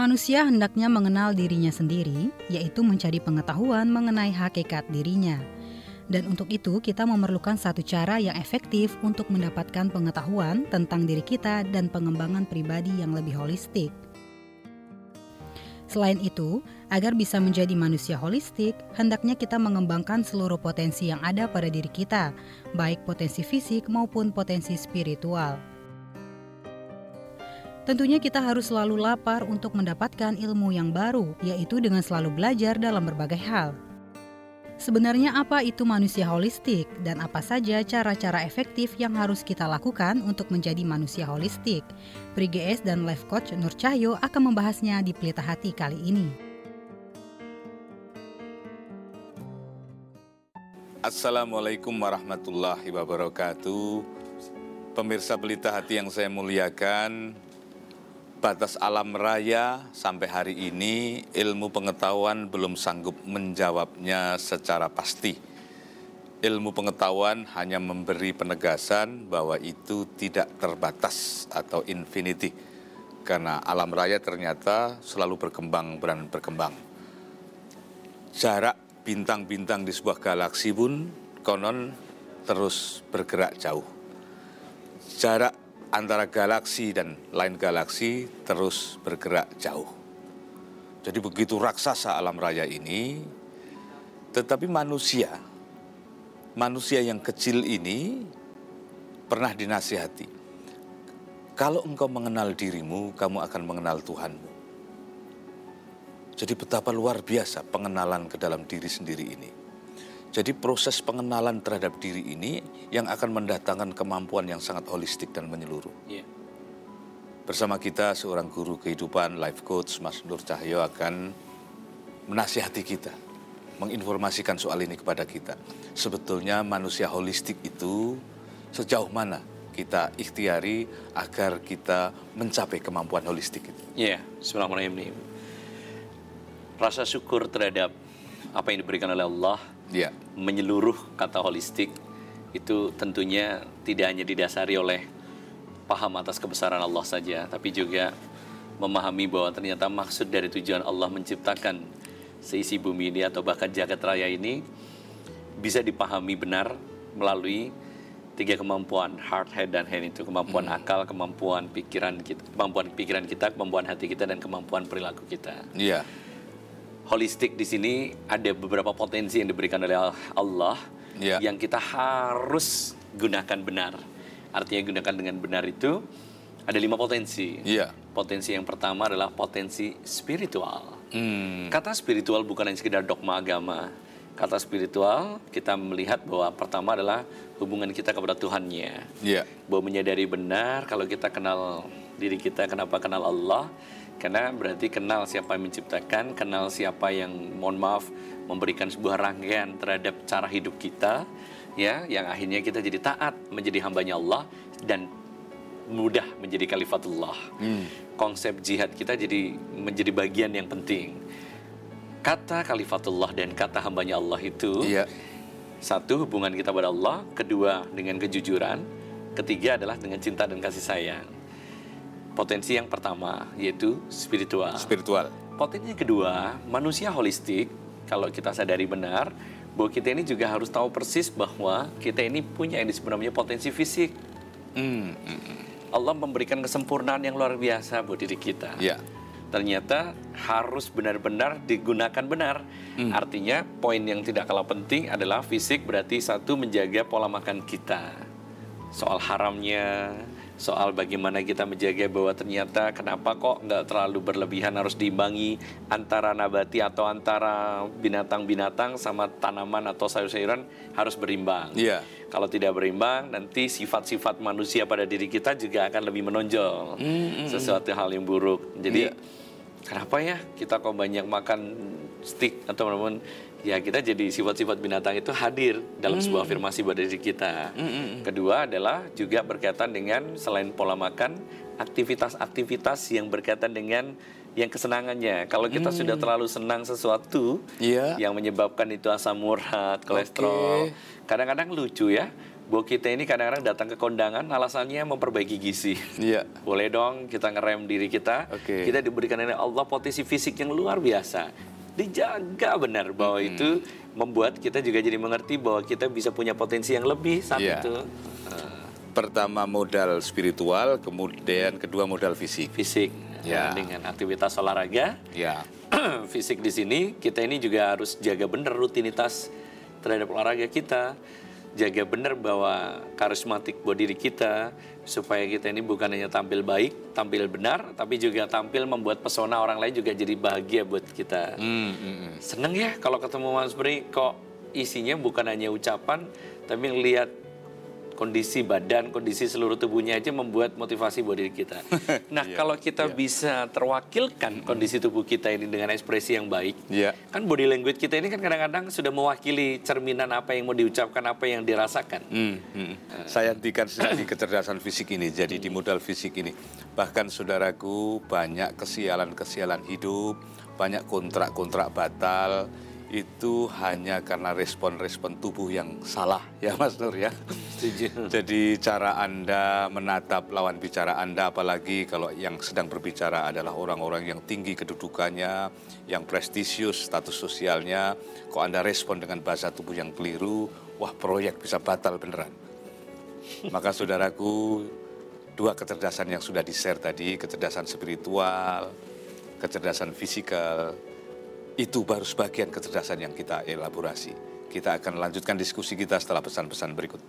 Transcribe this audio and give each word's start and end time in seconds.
Manusia 0.00 0.48
hendaknya 0.48 0.88
mengenal 0.88 1.36
dirinya 1.36 1.68
sendiri, 1.68 2.32
yaitu 2.48 2.80
mencari 2.80 3.20
pengetahuan 3.20 3.84
mengenai 3.92 4.32
hakikat 4.32 4.88
dirinya. 4.88 5.36
Dan 6.08 6.24
untuk 6.32 6.48
itu, 6.48 6.80
kita 6.80 7.04
memerlukan 7.04 7.60
satu 7.60 7.84
cara 7.84 8.16
yang 8.16 8.32
efektif 8.40 8.96
untuk 9.04 9.28
mendapatkan 9.28 9.92
pengetahuan 9.92 10.64
tentang 10.72 11.04
diri 11.04 11.20
kita 11.20 11.68
dan 11.68 11.92
pengembangan 11.92 12.48
pribadi 12.48 12.88
yang 12.96 13.12
lebih 13.12 13.36
holistik. 13.36 13.92
Selain 15.84 16.16
itu, 16.24 16.64
agar 16.88 17.12
bisa 17.12 17.36
menjadi 17.36 17.76
manusia 17.76 18.16
holistik, 18.16 18.72
hendaknya 18.96 19.36
kita 19.36 19.60
mengembangkan 19.60 20.24
seluruh 20.24 20.56
potensi 20.56 21.12
yang 21.12 21.20
ada 21.20 21.44
pada 21.44 21.68
diri 21.68 21.92
kita, 21.92 22.32
baik 22.72 23.04
potensi 23.04 23.44
fisik 23.44 23.84
maupun 23.92 24.32
potensi 24.32 24.80
spiritual. 24.80 25.69
Tentunya 27.90 28.22
kita 28.22 28.38
harus 28.38 28.70
selalu 28.70 29.02
lapar 29.02 29.42
untuk 29.42 29.74
mendapatkan 29.74 30.38
ilmu 30.38 30.70
yang 30.70 30.94
baru, 30.94 31.34
yaitu 31.42 31.82
dengan 31.82 31.98
selalu 31.98 32.30
belajar 32.38 32.78
dalam 32.78 33.02
berbagai 33.02 33.42
hal. 33.42 33.74
Sebenarnya 34.78 35.34
apa 35.34 35.66
itu 35.66 35.82
manusia 35.82 36.30
holistik 36.30 36.86
dan 37.02 37.18
apa 37.18 37.42
saja 37.42 37.82
cara-cara 37.82 38.46
efektif 38.46 38.94
yang 38.94 39.18
harus 39.18 39.42
kita 39.42 39.66
lakukan 39.66 40.22
untuk 40.22 40.54
menjadi 40.54 40.86
manusia 40.86 41.26
holistik? 41.26 41.82
Pri 42.38 42.46
GS 42.46 42.86
dan 42.86 43.02
Life 43.02 43.26
Coach 43.26 43.50
Nur 43.58 43.74
Cahyo 43.74 44.14
akan 44.22 44.54
membahasnya 44.54 45.02
di 45.02 45.10
Pelita 45.10 45.42
Hati 45.42 45.74
kali 45.74 45.98
ini. 45.98 46.30
Assalamualaikum 51.02 51.98
warahmatullahi 51.98 52.86
wabarakatuh. 52.86 54.06
Pemirsa 54.94 55.34
Pelita 55.34 55.74
Hati 55.74 55.98
yang 55.98 56.06
saya 56.06 56.30
muliakan, 56.30 57.34
batas 58.40 58.80
alam 58.80 59.12
raya 59.12 59.92
sampai 59.92 60.24
hari 60.24 60.54
ini 60.72 61.20
ilmu 61.36 61.68
pengetahuan 61.68 62.48
belum 62.48 62.72
sanggup 62.72 63.12
menjawabnya 63.28 64.40
secara 64.40 64.88
pasti. 64.88 65.36
Ilmu 66.40 66.72
pengetahuan 66.72 67.44
hanya 67.52 67.76
memberi 67.76 68.32
penegasan 68.32 69.28
bahwa 69.28 69.60
itu 69.60 70.08
tidak 70.16 70.48
terbatas 70.56 71.44
atau 71.52 71.84
infinity. 71.84 72.48
Karena 73.28 73.60
alam 73.60 73.92
raya 73.92 74.16
ternyata 74.16 74.96
selalu 75.04 75.36
berkembang 75.36 76.00
dan 76.00 76.32
berkembang. 76.32 76.72
Jarak 78.32 79.04
bintang-bintang 79.04 79.84
di 79.84 79.92
sebuah 79.92 80.16
galaksi 80.16 80.72
pun 80.72 81.12
konon 81.44 81.92
terus 82.48 83.04
bergerak 83.12 83.60
jauh. 83.60 83.84
Jarak 85.20 85.59
antara 85.90 86.30
galaksi 86.30 86.94
dan 86.94 87.18
lain 87.34 87.58
galaksi 87.58 88.30
terus 88.46 88.98
bergerak 89.02 89.58
jauh. 89.58 89.90
Jadi 91.02 91.18
begitu 91.18 91.58
raksasa 91.58 92.14
alam 92.14 92.38
raya 92.38 92.62
ini, 92.62 93.24
tetapi 94.30 94.70
manusia, 94.70 95.32
manusia 96.54 97.02
yang 97.02 97.18
kecil 97.18 97.66
ini 97.66 98.22
pernah 99.26 99.50
dinasihati. 99.50 100.38
Kalau 101.58 101.84
engkau 101.84 102.08
mengenal 102.08 102.56
dirimu, 102.56 103.12
kamu 103.18 103.44
akan 103.44 103.62
mengenal 103.68 104.00
Tuhanmu. 104.00 104.50
Jadi 106.40 106.56
betapa 106.56 106.88
luar 106.88 107.20
biasa 107.20 107.60
pengenalan 107.68 108.24
ke 108.24 108.40
dalam 108.40 108.64
diri 108.64 108.88
sendiri 108.88 109.24
ini. 109.28 109.59
Jadi 110.30 110.54
proses 110.54 111.02
pengenalan 111.02 111.58
terhadap 111.58 111.98
diri 111.98 112.22
ini 112.22 112.62
yang 112.94 113.10
akan 113.10 113.42
mendatangkan 113.42 113.90
kemampuan 113.98 114.46
yang 114.46 114.62
sangat 114.62 114.86
holistik 114.86 115.34
dan 115.34 115.50
menyeluruh. 115.50 115.90
Yeah. 116.06 116.22
Bersama 117.42 117.82
kita 117.82 118.14
seorang 118.14 118.46
guru 118.46 118.78
kehidupan, 118.78 119.42
life 119.42 119.66
coach 119.66 119.98
Mas 119.98 120.22
Nur 120.22 120.38
Cahyo 120.38 120.86
akan 120.86 121.34
menasihati 122.30 122.82
kita, 122.86 123.10
menginformasikan 123.82 124.54
soal 124.54 124.78
ini 124.86 124.94
kepada 124.94 125.26
kita. 125.26 125.58
Sebetulnya 125.98 126.62
manusia 126.62 127.10
holistik 127.10 127.58
itu 127.66 128.14
sejauh 128.70 129.10
mana 129.10 129.42
kita 129.74 130.14
ikhtiari 130.14 130.86
agar 131.18 131.58
kita 131.58 132.14
mencapai 132.38 132.78
kemampuan 132.78 133.26
holistik 133.26 133.66
itu. 133.66 133.82
Iya, 133.98 134.22
yeah. 134.22 134.22
Bismillahirrahmanirrahim. 134.38 135.16
Rasa 136.78 137.02
syukur 137.02 137.50
terhadap 137.50 137.90
apa 138.54 138.66
yang 138.70 138.86
diberikan 138.86 139.10
oleh 139.10 139.26
Allah 139.26 139.58
yeah. 139.90 140.14
menyeluruh 140.38 140.96
kata 141.18 141.42
holistik 141.42 141.90
itu 142.50 142.90
tentunya 142.98 143.62
tidak 143.86 144.10
hanya 144.10 144.24
didasari 144.26 144.74
oleh 144.74 145.06
paham 145.86 146.18
atas 146.18 146.38
kebesaran 146.38 146.82
Allah 146.82 147.02
saja, 147.06 147.46
tapi 147.46 147.74
juga 147.74 148.14
memahami 148.78 149.26
bahwa 149.26 149.50
ternyata 149.54 149.86
maksud 149.90 150.30
dari 150.30 150.50
tujuan 150.50 150.82
Allah 150.82 151.10
menciptakan 151.10 151.82
seisi 152.40 152.80
bumi 152.80 153.12
ini 153.12 153.20
atau 153.26 153.44
bahkan 153.44 153.68
jagat 153.68 154.00
raya 154.00 154.26
ini 154.26 154.64
bisa 155.60 155.84
dipahami 155.84 156.34
benar 156.38 156.72
melalui 157.12 157.68
tiga 158.38 158.56
kemampuan 158.56 159.20
heart, 159.20 159.52
head, 159.52 159.68
dan 159.68 159.84
hand 159.84 160.16
itu 160.16 160.24
kemampuan 160.24 160.64
hmm. 160.64 160.78
akal, 160.80 161.04
kemampuan 161.04 161.68
pikiran 161.68 162.16
kita, 162.24 162.40
kemampuan 162.56 162.86
pikiran 162.96 163.24
kita, 163.28 163.52
kemampuan 163.52 163.84
hati 163.84 164.08
kita 164.08 164.24
dan 164.24 164.40
kemampuan 164.40 164.88
perilaku 164.88 165.28
kita. 165.28 165.54
Iya. 165.76 166.00
Yeah 166.00 166.29
holistik 167.10 167.58
di 167.58 167.66
sini 167.66 168.14
ada 168.30 168.54
beberapa 168.54 168.94
potensi 168.94 169.42
yang 169.42 169.50
diberikan 169.50 169.82
oleh 169.82 170.14
Allah 170.38 170.78
yeah. 171.18 171.42
yang 171.42 171.58
kita 171.58 171.76
harus 171.76 172.94
gunakan 173.18 173.58
benar. 173.58 173.98
Artinya 174.54 174.94
gunakan 174.94 175.14
dengan 175.18 175.36
benar 175.42 175.66
itu 175.66 175.98
ada 176.62 176.78
lima 176.78 176.94
potensi. 176.94 177.58
Yeah. 177.66 177.90
Potensi 178.14 178.54
yang 178.54 178.62
pertama 178.62 179.10
adalah 179.10 179.34
potensi 179.34 179.98
spiritual. 180.06 181.10
Hmm. 181.10 181.66
Kata 181.66 181.90
spiritual 181.90 182.46
bukan 182.46 182.70
hanya 182.70 182.78
sekedar 182.78 183.02
dogma 183.02 183.42
agama. 183.42 183.90
Kata 184.38 184.56
spiritual 184.62 185.42
kita 185.50 185.74
melihat 185.74 186.22
bahwa 186.22 186.54
pertama 186.54 186.94
adalah 186.94 187.26
hubungan 187.58 187.90
kita 187.90 188.14
kepada 188.14 188.38
Tuhannya. 188.38 189.02
Yeah. 189.26 189.50
Bahwa 189.66 189.90
menyadari 189.90 190.30
benar 190.30 190.86
kalau 190.86 191.10
kita 191.10 191.26
kenal 191.26 191.90
diri 192.20 192.36
kita, 192.36 192.68
kenapa 192.68 193.00
kenal 193.00 193.24
Allah, 193.24 193.72
karena 194.20 194.52
berarti 194.52 194.92
kenal 194.92 195.24
siapa 195.24 195.56
yang 195.56 195.72
menciptakan, 195.72 196.36
kenal 196.36 196.68
siapa 196.68 197.08
yang 197.08 197.32
mohon 197.56 197.80
maaf 197.80 198.04
memberikan 198.44 198.92
sebuah 198.92 199.16
rangkaian 199.16 199.80
terhadap 199.80 200.28
cara 200.28 200.44
hidup 200.44 200.76
kita, 200.76 201.24
ya, 201.72 202.04
yang 202.04 202.28
akhirnya 202.28 202.60
kita 202.60 202.84
jadi 202.84 203.00
taat 203.00 203.32
menjadi 203.48 203.80
hambanya 203.88 204.20
Allah 204.20 204.44
dan 204.84 205.08
mudah 205.88 206.28
menjadi 206.36 206.68
kalifatullah. 206.68 207.34
Hmm. 207.56 207.88
Konsep 208.20 208.60
jihad 208.60 208.92
kita 208.92 209.16
jadi 209.16 209.56
menjadi 209.72 210.12
bagian 210.12 210.52
yang 210.52 210.68
penting. 210.68 211.16
Kata 212.20 212.60
kalifatullah 212.60 213.32
dan 213.32 213.56
kata 213.56 213.80
hambanya 213.80 214.20
Allah 214.20 214.36
itu, 214.44 214.84
iya. 214.84 215.08
satu 215.80 216.28
hubungan 216.28 216.52
kita 216.52 216.68
pada 216.68 216.92
Allah, 216.92 217.24
kedua 217.32 217.88
dengan 217.96 218.20
kejujuran, 218.20 218.84
ketiga 219.32 219.80
adalah 219.80 219.96
dengan 219.96 220.20
cinta 220.20 220.44
dan 220.44 220.60
kasih 220.60 220.84
sayang 220.84 221.39
potensi 222.40 222.72
yang 222.72 222.88
pertama 222.88 223.52
yaitu 223.60 224.00
spiritual. 224.08 224.72
Spiritual. 224.80 225.28
Potensi 225.60 225.92
yang 225.92 226.00
kedua, 226.00 226.56
manusia 226.64 227.12
holistik. 227.12 227.68
Kalau 228.08 228.32
kita 228.32 228.56
sadari 228.56 228.88
benar 228.88 229.28
bahwa 229.76 229.92
kita 229.92 230.16
ini 230.16 230.24
juga 230.24 230.48
harus 230.48 230.72
tahu 230.72 230.88
persis 230.88 231.28
bahwa 231.28 231.92
kita 232.00 232.24
ini 232.24 232.40
punya 232.40 232.80
yang 232.80 232.88
disebut 232.88 233.12
namanya 233.12 233.30
potensi 233.36 233.68
fisik. 233.68 234.10
Mm, 234.72 235.14
mm, 235.14 235.60
Allah 235.92 236.14
memberikan 236.16 236.58
kesempurnaan 236.64 237.20
yang 237.22 237.36
luar 237.36 237.60
biasa 237.60 238.00
buat 238.02 238.18
diri 238.18 238.40
kita. 238.40 238.80
Yeah. 238.80 238.98
Ternyata 239.52 240.16
harus 240.48 240.88
benar-benar 240.88 241.60
digunakan 241.68 242.24
benar. 242.24 242.64
Mm. 242.96 243.12
Artinya 243.12 243.68
poin 243.84 244.00
yang 244.00 244.24
tidak 244.24 244.48
kalah 244.48 244.64
penting 244.64 245.12
adalah 245.12 245.44
fisik 245.44 245.84
berarti 245.84 246.18
satu 246.18 246.56
menjaga 246.56 247.04
pola 247.04 247.28
makan 247.28 247.62
kita. 247.62 248.10
Soal 248.90 249.22
haramnya, 249.22 250.10
soal 250.60 250.92
bagaimana 250.92 251.40
kita 251.40 251.64
menjaga 251.64 252.04
bahwa 252.12 252.36
ternyata 252.36 252.92
kenapa 252.92 253.32
kok 253.40 253.64
nggak 253.64 253.88
terlalu 253.88 254.20
berlebihan 254.20 254.76
harus 254.76 254.92
diimbangi 254.92 255.56
antara 255.88 256.36
nabati 256.36 256.84
atau 256.84 257.08
antara 257.08 257.88
binatang-binatang 257.88 259.00
sama 259.00 259.32
tanaman 259.40 259.88
atau 259.88 260.04
sayur-sayuran 260.04 260.68
harus 260.92 261.16
berimbang. 261.16 261.72
Iya. 261.72 262.04
Kalau 262.28 262.44
tidak 262.44 262.76
berimbang 262.76 263.32
nanti 263.32 263.72
sifat-sifat 263.72 264.44
manusia 264.44 264.84
pada 264.84 265.08
diri 265.08 265.32
kita 265.32 265.56
juga 265.56 265.88
akan 265.88 266.12
lebih 266.12 266.28
menonjol. 266.28 267.00
Mm, 267.00 267.08
mm, 267.08 267.46
sesuatu 267.48 267.88
hal 267.96 268.12
yang 268.12 268.28
buruk. 268.28 268.76
Jadi 268.76 269.08
yeah. 269.08 269.16
kenapa 269.88 270.20
ya 270.20 270.36
kita 270.60 270.76
kok 270.76 270.92
banyak 270.92 271.24
makan 271.24 271.60
stick 272.20 272.68
atau 272.68 272.92
teman-teman 272.92 273.24
ya 273.62 273.76
kita 273.80 274.00
jadi 274.00 274.32
sifat-sifat 274.32 274.80
binatang 274.80 275.16
itu 275.16 275.30
hadir 275.32 275.84
dalam 276.00 276.18
mm. 276.18 276.24
sebuah 276.28 276.42
afirmasi 276.48 276.80
pada 276.84 277.00
diri 277.04 277.20
kita. 277.20 277.76
Mm. 277.76 278.24
Kedua 278.24 278.64
adalah 278.64 279.06
juga 279.12 279.44
berkaitan 279.44 279.92
dengan 279.92 280.36
selain 280.40 280.72
pola 280.72 280.96
makan, 280.96 281.36
aktivitas-aktivitas 281.76 283.12
yang 283.12 283.28
berkaitan 283.28 283.72
dengan 283.72 284.16
yang 284.58 284.66
kesenangannya. 284.66 285.46
Kalau 285.46 285.70
kita 285.70 285.94
mm. 285.94 285.96
sudah 285.96 286.16
terlalu 286.18 286.46
senang 286.50 286.82
sesuatu 286.82 287.62
yeah. 287.78 288.18
yang 288.18 288.34
menyebabkan 288.34 288.90
itu 288.90 289.06
asam 289.12 289.38
urat, 289.46 290.02
kolesterol, 290.02 290.90
kadang-kadang 291.28 291.70
okay. 291.70 291.78
lucu 291.78 292.06
ya 292.10 292.28
bahwa 292.70 292.86
kita 292.86 293.10
ini 293.10 293.26
kadang-kadang 293.26 293.66
datang 293.66 293.90
ke 293.90 293.98
kondangan 293.98 294.46
alasannya 294.46 295.02
memperbaiki 295.02 295.58
gizi. 295.58 295.98
Iya. 296.22 296.46
Boleh 296.62 296.86
dong 296.86 297.26
kita 297.26 297.50
ngerem 297.50 297.90
diri 297.90 298.06
kita. 298.06 298.46
Okay. 298.46 298.86
Kita 298.86 299.02
diberikan 299.02 299.42
oleh 299.42 299.58
Allah 299.58 299.82
potensi 299.82 300.22
fisik 300.22 300.62
yang 300.62 300.70
luar 300.70 301.02
biasa. 301.02 301.50
Dijaga 301.98 302.78
benar 302.78 303.10
bahwa 303.12 303.38
-hmm. 303.42 303.50
itu 303.50 303.68
membuat 304.14 304.58
kita 304.58 304.82
juga 304.82 304.98
jadi 304.98 305.18
mengerti 305.18 305.56
bahwa 305.56 305.86
kita 305.86 306.10
bisa 306.10 306.34
punya 306.34 306.54
potensi 306.54 306.94
yang 306.94 307.06
lebih 307.06 307.42
saat 307.42 307.62
yeah. 307.62 307.78
itu. 307.78 307.94
Pertama 309.10 309.66
modal 309.66 310.22
spiritual, 310.22 311.02
kemudian 311.02 311.82
kedua 311.82 312.06
modal 312.06 312.38
fisik. 312.38 312.70
Fisik. 312.70 313.10
Ya. 313.42 313.74
Dengan 313.74 314.06
aktivitas 314.06 314.54
olahraga. 314.60 315.18
Ya. 315.34 315.66
fisik 316.32 316.62
di 316.62 316.70
sini 316.70 317.00
kita 317.18 317.42
ini 317.42 317.58
juga 317.58 317.94
harus 317.96 318.14
jaga 318.22 318.46
benar 318.46 318.74
rutinitas 318.78 319.50
terhadap 320.00 320.30
olahraga 320.30 320.70
kita 320.70 321.18
jaga 321.78 322.02
benar 322.02 322.34
bahwa 322.34 323.04
karismatik 323.14 323.78
buat 323.86 323.94
diri 323.94 324.18
kita 324.18 324.74
supaya 325.06 325.46
kita 325.46 325.70
ini 325.70 325.82
bukan 325.82 326.10
hanya 326.10 326.30
tampil 326.30 326.62
baik, 326.62 327.14
tampil 327.14 327.46
benar, 327.46 327.94
tapi 327.94 328.18
juga 328.18 328.46
tampil 328.46 328.86
membuat 328.86 329.22
pesona 329.22 329.58
orang 329.58 329.78
lain 329.78 330.02
juga 330.02 330.14
jadi 330.14 330.34
bahagia 330.34 330.82
buat 330.86 331.02
kita. 331.02 331.58
Mm, 331.58 331.90
mm, 331.94 332.32
Seneng 332.42 332.74
ya 332.74 332.90
kalau 332.98 333.18
ketemu 333.18 333.48
Mas 333.54 333.74
Bri 333.74 334.06
kok 334.10 334.38
isinya 334.74 335.18
bukan 335.18 335.46
hanya 335.50 335.70
ucapan, 335.70 336.26
tapi 336.70 336.84
ngelihat 336.90 337.30
kondisi 338.20 338.60
badan, 338.60 339.08
kondisi 339.08 339.48
seluruh 339.48 339.80
tubuhnya 339.80 340.20
aja 340.20 340.28
membuat 340.28 340.76
motivasi 340.76 341.24
buat 341.24 341.40
diri 341.40 341.56
kita. 341.56 341.80
Nah, 342.30 342.44
yeah, 342.44 342.58
kalau 342.58 342.76
kita 342.76 343.08
yeah. 343.08 343.16
bisa 343.16 343.54
terwakilkan 343.72 344.60
kondisi 344.66 345.00
tubuh 345.00 345.24
kita 345.24 345.48
ini 345.48 345.70
dengan 345.70 345.88
ekspresi 345.94 346.36
yang 346.36 346.52
baik, 346.52 346.76
yeah. 346.92 347.16
kan 347.32 347.48
body 347.48 347.64
language 347.64 347.96
kita 347.96 348.20
ini 348.20 348.28
kan 348.28 348.42
kadang-kadang 348.42 348.92
sudah 348.92 349.08
mewakili 349.08 349.80
cerminan 349.80 350.28
apa 350.36 350.52
yang 350.52 350.68
mau 350.68 350.76
diucapkan, 350.76 351.22
apa 351.24 351.48
yang 351.48 351.64
dirasakan. 351.64 352.20
Hmm, 352.28 352.56
hmm. 352.60 352.94
Uh. 353.08 353.26
Saya 353.30 353.56
hentikan 353.56 353.88
di 353.88 354.24
kecerdasan 354.28 354.82
fisik 354.82 355.16
ini, 355.16 355.32
jadi 355.32 355.56
di 355.56 355.72
modal 355.72 356.02
fisik 356.02 356.36
ini. 356.38 356.52
Bahkan 356.92 357.32
saudaraku 357.32 358.20
banyak 358.26 358.76
kesialan-kesialan 358.76 359.86
hidup, 359.88 360.36
banyak 360.76 361.06
kontrak-kontrak 361.08 361.94
batal, 361.94 362.68
itu 363.10 363.66
hanya 363.82 364.22
karena 364.22 364.54
respon-respon 364.54 365.42
tubuh 365.42 365.66
yang 365.66 365.98
salah 366.06 366.38
ya 366.64 366.78
Mas 366.78 366.94
Nur 366.94 367.10
ya. 367.18 367.34
Jadi 368.30 368.78
cara 368.78 369.18
Anda 369.18 369.90
menatap 369.90 370.46
lawan 370.54 370.78
bicara 370.78 371.18
Anda 371.18 371.50
apalagi 371.50 372.06
kalau 372.06 372.30
yang 372.30 372.62
sedang 372.62 372.86
berbicara 372.86 373.50
adalah 373.50 373.74
orang-orang 373.74 374.30
yang 374.30 374.40
tinggi 374.46 374.78
kedudukannya, 374.78 375.74
yang 376.06 376.22
prestisius 376.22 377.10
status 377.10 377.34
sosialnya, 377.34 378.14
kok 378.46 378.62
Anda 378.62 378.86
respon 378.86 379.18
dengan 379.18 379.42
bahasa 379.42 379.74
tubuh 379.74 379.98
yang 379.98 380.14
keliru, 380.14 380.70
wah 381.02 381.10
proyek 381.10 381.58
bisa 381.58 381.82
batal 381.82 382.14
beneran. 382.22 382.54
Maka 383.74 383.90
saudaraku, 383.90 384.86
dua 385.58 385.74
kecerdasan 385.74 386.30
yang 386.30 386.44
sudah 386.44 386.62
di-share 386.62 387.02
tadi, 387.02 387.34
kecerdasan 387.34 387.90
spiritual, 387.90 388.94
kecerdasan 389.58 390.14
fisikal, 390.14 390.94
itu 391.80 392.04
baru 392.04 392.28
sebagian 392.28 392.68
kecerdasan 392.68 393.24
yang 393.24 393.32
kita 393.32 393.64
elaborasi. 393.64 394.36
Kita 394.68 395.00
akan 395.00 395.16
lanjutkan 395.16 395.56
diskusi 395.56 395.96
kita 395.96 396.20
setelah 396.20 396.44
pesan-pesan 396.44 396.92
berikut. 396.92 397.22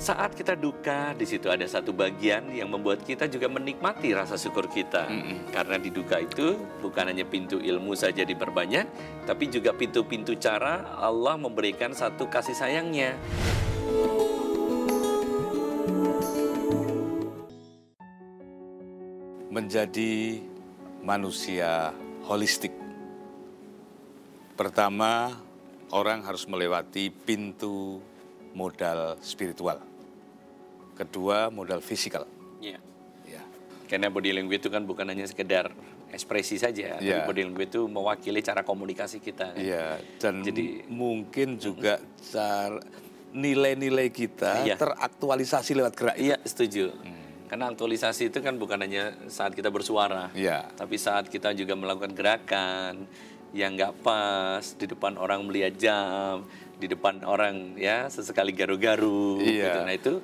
Saat 0.00 0.38
kita 0.38 0.54
duka, 0.54 1.18
di 1.18 1.26
situ 1.26 1.50
ada 1.50 1.66
satu 1.66 1.90
bagian 1.90 2.54
yang 2.54 2.70
membuat 2.70 3.02
kita 3.02 3.26
juga 3.26 3.50
menikmati 3.50 4.14
rasa 4.14 4.38
syukur 4.38 4.70
kita. 4.70 5.10
Mm 5.10 5.20
-mm. 5.20 5.38
Karena 5.50 5.76
di 5.82 5.90
duka 5.90 6.22
itu 6.22 6.56
bukan 6.78 7.10
hanya 7.10 7.26
pintu 7.26 7.58
ilmu 7.58 7.92
saja 7.98 8.22
diperbanyak, 8.22 8.86
tapi 9.26 9.50
juga 9.50 9.74
pintu-pintu 9.74 10.38
cara 10.38 10.94
Allah 10.94 11.34
memberikan 11.34 11.90
satu 11.90 12.30
kasih 12.30 12.54
sayangnya. 12.54 13.18
Menjadi 19.56 20.36
manusia 21.00 21.96
holistik. 22.28 22.76
Pertama, 24.52 25.32
orang 25.96 26.20
harus 26.28 26.44
melewati 26.44 27.08
pintu 27.08 28.04
modal 28.52 29.16
spiritual. 29.24 29.80
Kedua, 30.92 31.48
modal 31.48 31.80
fisikal. 31.80 32.28
Ya. 32.60 32.76
ya. 33.24 33.40
Karena 33.88 34.12
body 34.12 34.36
language 34.36 34.60
itu 34.60 34.68
kan 34.68 34.84
bukan 34.84 35.08
hanya 35.08 35.24
sekedar 35.24 35.72
ekspresi 36.12 36.60
saja, 36.60 37.00
ya. 37.00 37.24
body 37.24 37.48
language 37.48 37.72
itu 37.76 37.88
mewakili 37.88 38.44
cara 38.44 38.60
komunikasi 38.60 39.24
kita. 39.24 39.56
Iya, 39.56 40.00
dan 40.20 40.44
Jadi, 40.44 40.84
mungkin 40.88 41.56
juga 41.56 42.00
cara 42.32 42.80
nilai-nilai 43.36 44.08
kita 44.08 44.64
ya. 44.64 44.76
teraktualisasi 44.80 45.76
lewat 45.76 45.92
gerak. 45.96 46.16
Iya, 46.16 46.36
setuju. 46.44 46.92
Hmm 46.92 47.15
karena 47.46 47.70
aktualisasi 47.70 48.30
itu 48.34 48.38
kan 48.42 48.58
bukan 48.58 48.82
hanya 48.82 49.14
saat 49.30 49.54
kita 49.54 49.70
bersuara, 49.70 50.30
ya. 50.34 50.66
tapi 50.74 50.98
saat 50.98 51.30
kita 51.30 51.54
juga 51.54 51.78
melakukan 51.78 52.12
gerakan 52.12 53.06
yang 53.54 53.78
nggak 53.78 54.02
pas 54.02 54.62
di 54.76 54.84
depan 54.84 55.16
orang 55.16 55.46
melihat 55.46 55.72
jam, 55.78 56.44
di 56.76 56.86
depan 56.90 57.24
orang 57.24 57.78
ya 57.78 58.10
sesekali 58.12 58.52
garu-garu. 58.52 59.40
Iya. 59.40 59.64
Gitu. 59.64 59.78
Nah 59.80 59.94
itu 59.94 60.14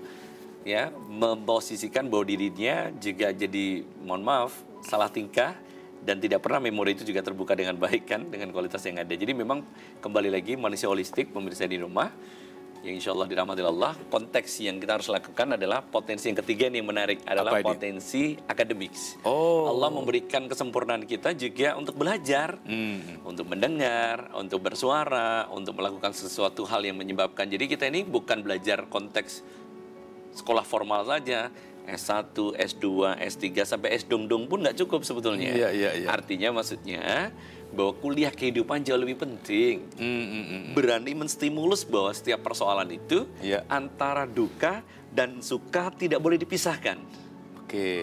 ya 0.63 0.83
memposisikan 0.93 2.07
bahwa 2.07 2.29
dirinya 2.29 2.91
juga 3.01 3.35
jadi 3.35 3.83
mohon 4.05 4.23
maaf 4.23 4.53
salah 4.85 5.11
tingkah 5.11 5.57
dan 6.03 6.19
tidak 6.19 6.43
pernah 6.43 6.59
memori 6.59 6.99
itu 6.99 7.07
juga 7.07 7.23
terbuka 7.23 7.55
dengan 7.55 7.79
baik 7.79 8.05
kan 8.11 8.27
dengan 8.27 8.51
kualitas 8.51 8.83
yang 8.83 8.99
ada. 8.99 9.15
Jadi 9.15 9.33
memang 9.33 9.63
kembali 10.03 10.29
lagi 10.35 10.59
manusia 10.59 10.91
holistik 10.91 11.31
pemirsa 11.31 11.65
di 11.65 11.79
rumah 11.79 12.11
yang 12.83 12.99
insya 12.99 13.15
Allah 13.15 13.31
dirahmati 13.31 13.63
Allah, 13.63 13.95
konteks 14.11 14.59
yang 14.59 14.83
kita 14.83 14.99
harus 14.99 15.07
lakukan 15.07 15.55
adalah 15.55 15.87
potensi 15.87 16.27
yang 16.27 16.39
ketiga 16.43 16.67
yang 16.67 16.83
menarik 16.83 17.23
adalah 17.31 17.63
potensi 17.63 18.35
akademik. 18.35 18.91
Oh. 19.23 19.71
Allah 19.71 19.89
memberikan 19.95 20.51
kesempurnaan 20.51 21.07
kita 21.07 21.31
juga 21.39 21.79
untuk 21.79 21.95
belajar, 21.95 22.59
hmm. 22.67 23.23
untuk 23.23 23.47
mendengar, 23.47 24.35
untuk 24.35 24.67
bersuara, 24.67 25.47
untuk 25.55 25.79
melakukan 25.79 26.11
sesuatu 26.11 26.67
hal 26.67 26.83
yang 26.83 26.99
menyebabkan. 26.99 27.47
Jadi 27.47 27.71
kita 27.71 27.87
ini 27.87 28.03
bukan 28.03 28.43
belajar 28.43 28.91
konteks 28.91 29.47
sekolah 30.35 30.67
formal 30.67 31.07
saja, 31.07 31.55
S1, 31.87 32.35
S2, 32.59 32.87
S3 33.19 33.47
sampai 33.67 33.95
S 33.95 34.07
dong-dong 34.07 34.47
pun 34.51 34.63
nggak 34.63 34.79
cukup 34.83 35.07
sebetulnya. 35.07 35.55
Iya, 35.55 35.69
iya, 35.71 35.91
iya. 36.03 36.07
Artinya 36.11 36.55
maksudnya 36.55 37.31
bahwa 37.73 37.97
kuliah 37.97 38.31
kehidupan 38.31 38.85
jauh 38.85 39.01
lebih 39.01 39.25
penting. 39.25 39.89
Mm, 39.97 40.25
mm. 40.29 40.63
Berani 40.77 41.13
menstimulus 41.17 41.89
bahwa 41.89 42.13
setiap 42.13 42.45
persoalan 42.45 42.89
itu 42.93 43.25
yeah. 43.41 43.65
antara 43.73 44.29
duka 44.29 44.85
dan 45.09 45.41
suka 45.41 45.89
tidak 45.97 46.21
boleh 46.21 46.37
dipisahkan. 46.37 47.01
Oke. 47.65 47.69
Okay. 47.69 48.01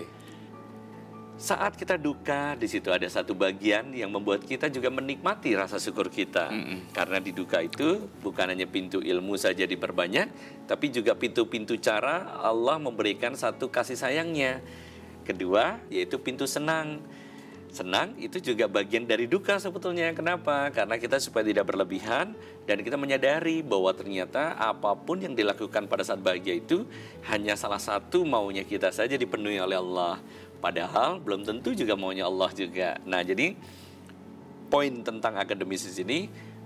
Saat 1.39 1.79
kita 1.79 1.95
duka, 1.95 2.59
di 2.59 2.67
situ 2.67 2.91
ada 2.91 3.07
satu 3.07 3.31
bagian 3.31 3.95
yang 3.95 4.11
membuat 4.11 4.43
kita 4.43 4.67
juga 4.67 4.91
menikmati 4.91 5.55
rasa 5.55 5.79
syukur 5.79 6.11
kita. 6.11 6.51
Mm 6.51 6.59
-mm. 6.59 6.79
Karena 6.91 7.23
di 7.23 7.31
duka 7.31 7.63
itu 7.63 8.11
bukan 8.19 8.51
hanya 8.51 8.67
pintu 8.67 8.99
ilmu 8.99 9.39
saja 9.39 9.63
diperbanyak, 9.63 10.27
tapi 10.67 10.91
juga 10.91 11.15
pintu-pintu 11.15 11.79
cara 11.79 12.43
Allah 12.43 12.75
memberikan 12.75 13.39
satu 13.39 13.71
kasih 13.71 13.95
sayangnya. 13.95 14.59
Kedua, 15.23 15.79
yaitu 15.87 16.19
pintu 16.19 16.43
senang 16.43 16.99
senang 17.69 18.17
itu 18.17 18.41
juga 18.41 18.65
bagian 18.65 19.05
dari 19.05 19.29
duka 19.29 19.61
sebetulnya. 19.61 20.09
Kenapa? 20.17 20.73
Karena 20.73 20.97
kita 20.97 21.21
supaya 21.21 21.45
tidak 21.45 21.69
berlebihan 21.69 22.33
dan 22.65 22.81
kita 22.81 22.97
menyadari 22.97 23.61
bahwa 23.61 23.93
ternyata 23.93 24.57
apa 24.57 24.97
pun 24.97 25.21
yang 25.21 25.37
dilakukan 25.37 25.85
pada 25.85 26.01
saat 26.01 26.21
bahagia 26.21 26.57
itu 26.57 26.85
hanya 27.29 27.53
salah 27.53 27.79
satu 27.81 28.25
maunya 28.25 28.65
kita 28.65 28.89
saja 28.89 29.15
dipenuhi 29.15 29.61
oleh 29.61 29.77
Allah. 29.77 30.17
Padahal 30.59 31.23
belum 31.23 31.47
tentu 31.47 31.71
juga 31.71 31.95
maunya 31.95 32.27
Allah 32.27 32.51
juga. 32.51 32.99
Nah, 33.07 33.23
jadi 33.23 33.55
poin 34.67 34.91
tentang 35.05 35.39
akademis 35.39 35.87
di 35.87 35.93
sini 35.95 36.19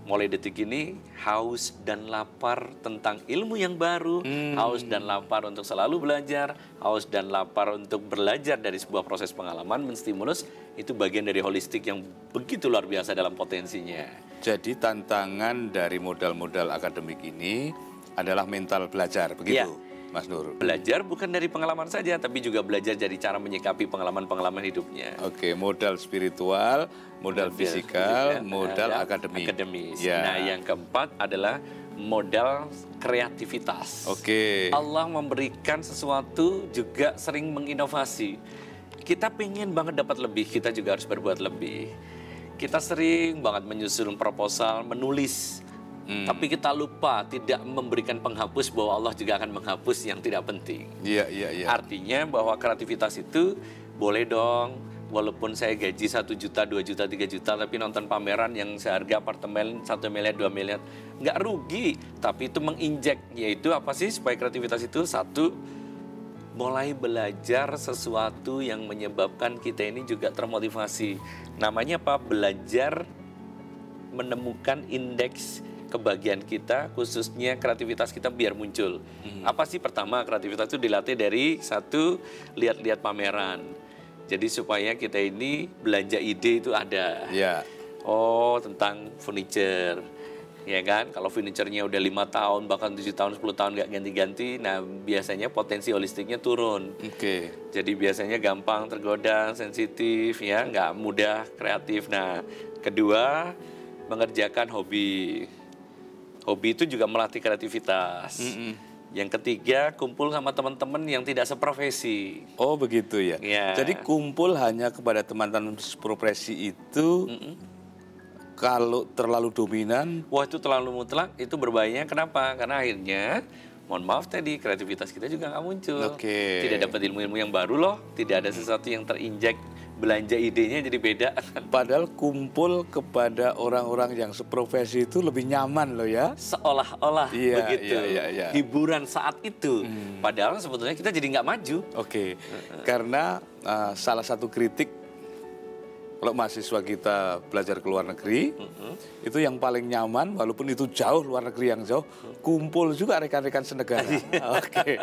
mulai 0.04 0.28
detik 0.28 0.60
ini 0.60 1.00
haus 1.24 1.72
dan 1.88 2.12
lapar 2.12 2.76
tentang 2.84 3.24
ilmu 3.24 3.56
yang 3.56 3.80
baru, 3.80 4.20
hmm. 4.20 4.60
haus 4.60 4.84
dan 4.84 5.08
lapar 5.08 5.48
untuk 5.48 5.64
selalu 5.64 6.04
belajar, 6.04 6.60
haus 6.84 7.08
dan 7.08 7.32
lapar 7.32 7.72
untuk 7.72 8.04
belajar 8.04 8.60
dari 8.60 8.76
sebuah 8.76 9.08
proses 9.08 9.32
pengalaman 9.32 9.88
menstimulus 9.88 10.44
itu 10.74 10.92
bagian 10.98 11.26
dari 11.26 11.40
holistik 11.42 11.86
yang 11.86 12.02
begitu 12.34 12.70
luar 12.70 12.90
biasa 12.90 13.14
dalam 13.14 13.38
potensinya. 13.38 14.06
Jadi 14.44 14.76
tantangan 14.76 15.72
dari 15.72 16.02
modal-modal 16.02 16.74
akademik 16.74 17.22
ini 17.24 17.72
adalah 18.18 18.44
mental 18.44 18.90
belajar, 18.90 19.38
begitu? 19.38 19.72
Ya. 19.72 19.92
Mas 20.14 20.30
Nur. 20.30 20.54
Belajar 20.62 21.02
bukan 21.02 21.26
dari 21.26 21.50
pengalaman 21.50 21.90
saja, 21.90 22.22
tapi 22.22 22.38
juga 22.38 22.62
belajar 22.62 22.94
dari 22.94 23.18
cara 23.18 23.42
menyikapi 23.42 23.90
pengalaman-pengalaman 23.90 24.62
hidupnya. 24.62 25.18
Oke, 25.26 25.58
modal 25.58 25.98
spiritual, 25.98 26.86
modal, 27.18 27.50
modal 27.50 27.50
fisikal, 27.50 28.38
fisikal, 28.38 28.46
modal 28.46 28.90
akademik. 28.94 29.50
Akademis. 29.50 29.98
Ya. 29.98 30.22
Nah, 30.22 30.38
yang 30.38 30.62
keempat 30.62 31.18
adalah 31.18 31.58
modal 31.98 32.70
kreativitas. 33.02 34.06
Oke. 34.06 34.70
Allah 34.70 35.10
memberikan 35.10 35.82
sesuatu 35.82 36.70
juga 36.70 37.18
sering 37.18 37.50
menginovasi. 37.50 38.38
Kita 39.04 39.28
pengen 39.30 39.76
banget 39.76 40.00
dapat 40.00 40.18
lebih, 40.18 40.48
kita 40.48 40.72
juga 40.72 40.96
harus 40.96 41.04
berbuat 41.04 41.44
lebih 41.44 41.92
kita 42.64 42.80
sering 42.80 43.42
banget 43.42 43.66
menyusun 43.66 44.16
proposal, 44.16 44.86
menulis. 44.86 45.66
Hmm. 46.04 46.28
Tapi 46.28 46.52
kita 46.52 46.76
lupa 46.76 47.24
tidak 47.28 47.64
memberikan 47.64 48.20
penghapus 48.20 48.72
bahwa 48.76 49.00
Allah 49.00 49.14
juga 49.16 49.40
akan 49.40 49.56
menghapus 49.56 49.98
yang 50.04 50.20
tidak 50.20 50.44
penting. 50.48 50.92
Iya, 51.00 51.32
iya, 51.32 51.50
iya. 51.52 51.66
Artinya 51.72 52.28
bahwa 52.28 52.60
kreativitas 52.60 53.16
itu 53.20 53.56
boleh 53.96 54.28
dong 54.28 54.80
walaupun 55.12 55.56
saya 55.56 55.76
gaji 55.76 56.08
satu 56.08 56.36
juta, 56.36 56.68
dua 56.68 56.84
juta, 56.84 57.08
tiga 57.08 57.24
juta, 57.24 57.56
tapi 57.56 57.80
nonton 57.80 58.10
pameran 58.10 58.52
yang 58.52 58.76
seharga 58.76 59.20
apartemen 59.24 59.80
satu 59.88 60.12
miliar, 60.12 60.36
dua 60.36 60.52
miliar, 60.52 60.80
nggak 61.24 61.38
rugi. 61.40 61.96
Tapi 62.20 62.52
itu 62.52 62.60
menginjek, 62.60 63.32
yaitu 63.36 63.72
apa 63.72 63.96
sih 63.96 64.12
supaya 64.12 64.36
kreativitas 64.36 64.84
itu 64.84 65.08
satu 65.08 65.56
mulai 66.54 66.94
belajar 66.94 67.74
sesuatu 67.76 68.62
yang 68.62 68.86
menyebabkan 68.86 69.58
kita 69.58 69.90
ini 69.90 70.06
juga 70.06 70.30
termotivasi. 70.30 71.18
Namanya 71.58 71.98
apa? 71.98 72.22
Belajar 72.22 73.06
menemukan 74.14 74.86
indeks 74.90 75.66
kebahagiaan 75.90 76.42
kita, 76.42 76.90
khususnya 76.94 77.58
kreativitas 77.58 78.14
kita 78.14 78.30
biar 78.30 78.54
muncul. 78.58 79.02
Hmm. 79.26 79.46
Apa 79.46 79.66
sih 79.66 79.78
pertama 79.78 80.22
kreativitas 80.26 80.70
itu 80.70 80.78
dilatih 80.82 81.18
dari 81.18 81.62
satu 81.62 82.18
lihat-lihat 82.58 83.02
pameran 83.02 83.84
jadi 84.28 84.48
supaya 84.48 84.96
kita 84.96 85.20
ini 85.20 85.68
belanja 85.68 86.20
ide 86.20 86.64
itu 86.64 86.72
ada. 86.72 87.28
Ya. 87.30 87.62
Oh 88.04 88.60
tentang 88.60 89.12
furniture, 89.20 90.00
ya 90.64 90.82
kan? 90.82 91.12
Kalau 91.12 91.28
furniturnya 91.28 91.84
udah 91.88 92.02
lima 92.02 92.28
tahun 92.28 92.68
bahkan 92.68 92.96
tujuh 92.96 93.16
tahun 93.16 93.38
10 93.38 93.60
tahun 93.60 93.72
nggak 93.78 93.90
ganti-ganti, 93.90 94.50
nah 94.60 94.82
biasanya 94.82 95.52
potensi 95.52 95.92
holistiknya 95.92 96.40
turun. 96.40 96.96
Oke. 97.00 97.16
Okay. 97.16 97.42
Jadi 97.72 97.92
biasanya 97.98 98.38
gampang 98.40 98.88
tergoda, 98.88 99.52
sensitif, 99.54 100.40
ya 100.40 100.64
nggak 100.64 100.92
mudah 100.96 101.48
kreatif. 101.56 102.08
Nah 102.08 102.42
kedua 102.84 103.54
mengerjakan 104.08 104.68
hobi. 104.72 105.46
Hobi 106.44 106.76
itu 106.76 106.84
juga 106.84 107.08
melatih 107.08 107.40
kreativitas. 107.40 108.40
Mm 108.44 108.54
-mm 108.54 108.94
yang 109.14 109.30
ketiga, 109.30 109.94
kumpul 109.94 110.34
sama 110.34 110.50
teman-teman 110.58 111.06
yang 111.06 111.22
tidak 111.22 111.46
seprofesi. 111.46 112.50
Oh, 112.58 112.74
begitu 112.74 113.22
ya. 113.22 113.38
ya. 113.38 113.78
Jadi 113.78 114.02
kumpul 114.02 114.58
hanya 114.58 114.90
kepada 114.90 115.22
teman-teman 115.22 115.78
seprofesi 115.78 116.74
itu 116.74 117.30
mm 117.30 117.38
-mm. 117.38 117.54
Kalau 118.64 119.04
terlalu 119.12 119.52
dominan, 119.52 120.24
wah 120.32 120.48
itu 120.48 120.56
terlalu 120.56 121.04
mutlak, 121.04 121.36
itu 121.36 121.60
berbahaya. 121.60 122.08
Kenapa? 122.08 122.56
Karena 122.56 122.80
akhirnya 122.80 123.44
mohon 123.92 124.08
maaf 124.08 124.32
tadi 124.32 124.56
kreativitas 124.56 125.12
kita 125.12 125.28
juga 125.28 125.52
nggak 125.52 125.64
muncul. 125.68 126.00
Okay. 126.16 126.64
Tidak 126.64 126.80
dapat 126.88 127.12
ilmu-ilmu 127.12 127.36
yang 127.36 127.52
baru 127.52 127.76
loh, 127.76 127.96
tidak 128.16 128.48
ada 128.48 128.56
sesuatu 128.56 128.88
yang 128.88 129.04
terinjek 129.04 129.60
belanja 130.00 130.40
idenya 130.40 130.80
jadi 130.80 130.98
beda. 130.98 131.28
Padahal 131.76 132.08
kumpul 132.16 132.88
kepada 132.88 133.60
orang-orang 133.60 134.16
yang 134.16 134.32
seprofesi 134.32 135.04
itu 135.04 135.20
lebih 135.20 135.44
nyaman 135.44 136.00
loh 136.00 136.08
ya. 136.08 136.32
Seolah-olah 136.40 137.36
iya, 137.36 137.68
begitu. 137.68 138.00
Iya, 138.00 138.04
iya, 138.08 138.24
iya. 138.32 138.48
Hiburan 138.56 139.04
saat 139.04 139.44
itu. 139.44 139.84
Hmm. 139.84 140.24
Padahal 140.24 140.56
sebetulnya 140.64 140.96
kita 140.96 141.12
jadi 141.12 141.36
nggak 141.36 141.48
maju. 141.48 141.78
Oke, 142.00 142.40
okay. 142.40 142.84
karena 142.88 143.44
uh, 143.68 143.92
salah 143.94 144.24
satu 144.24 144.48
kritik 144.48 145.03
kalau 146.24 146.32
mahasiswa 146.40 146.80
kita 146.80 147.44
belajar 147.52 147.84
ke 147.84 147.88
luar 147.92 148.08
negeri, 148.08 148.56
uh-huh. 148.56 148.96
itu 149.28 149.44
yang 149.44 149.60
paling 149.60 149.84
nyaman, 149.92 150.40
walaupun 150.40 150.72
itu 150.72 150.88
jauh 150.88 151.20
luar 151.20 151.44
negeri 151.52 151.76
yang 151.76 151.84
jauh, 151.84 152.08
kumpul 152.40 152.96
juga 152.96 153.20
rekan-rekan 153.20 153.68
senegara. 153.68 154.08
Iya. 154.08 154.56
Oke, 154.56 154.72
okay. 154.72 154.96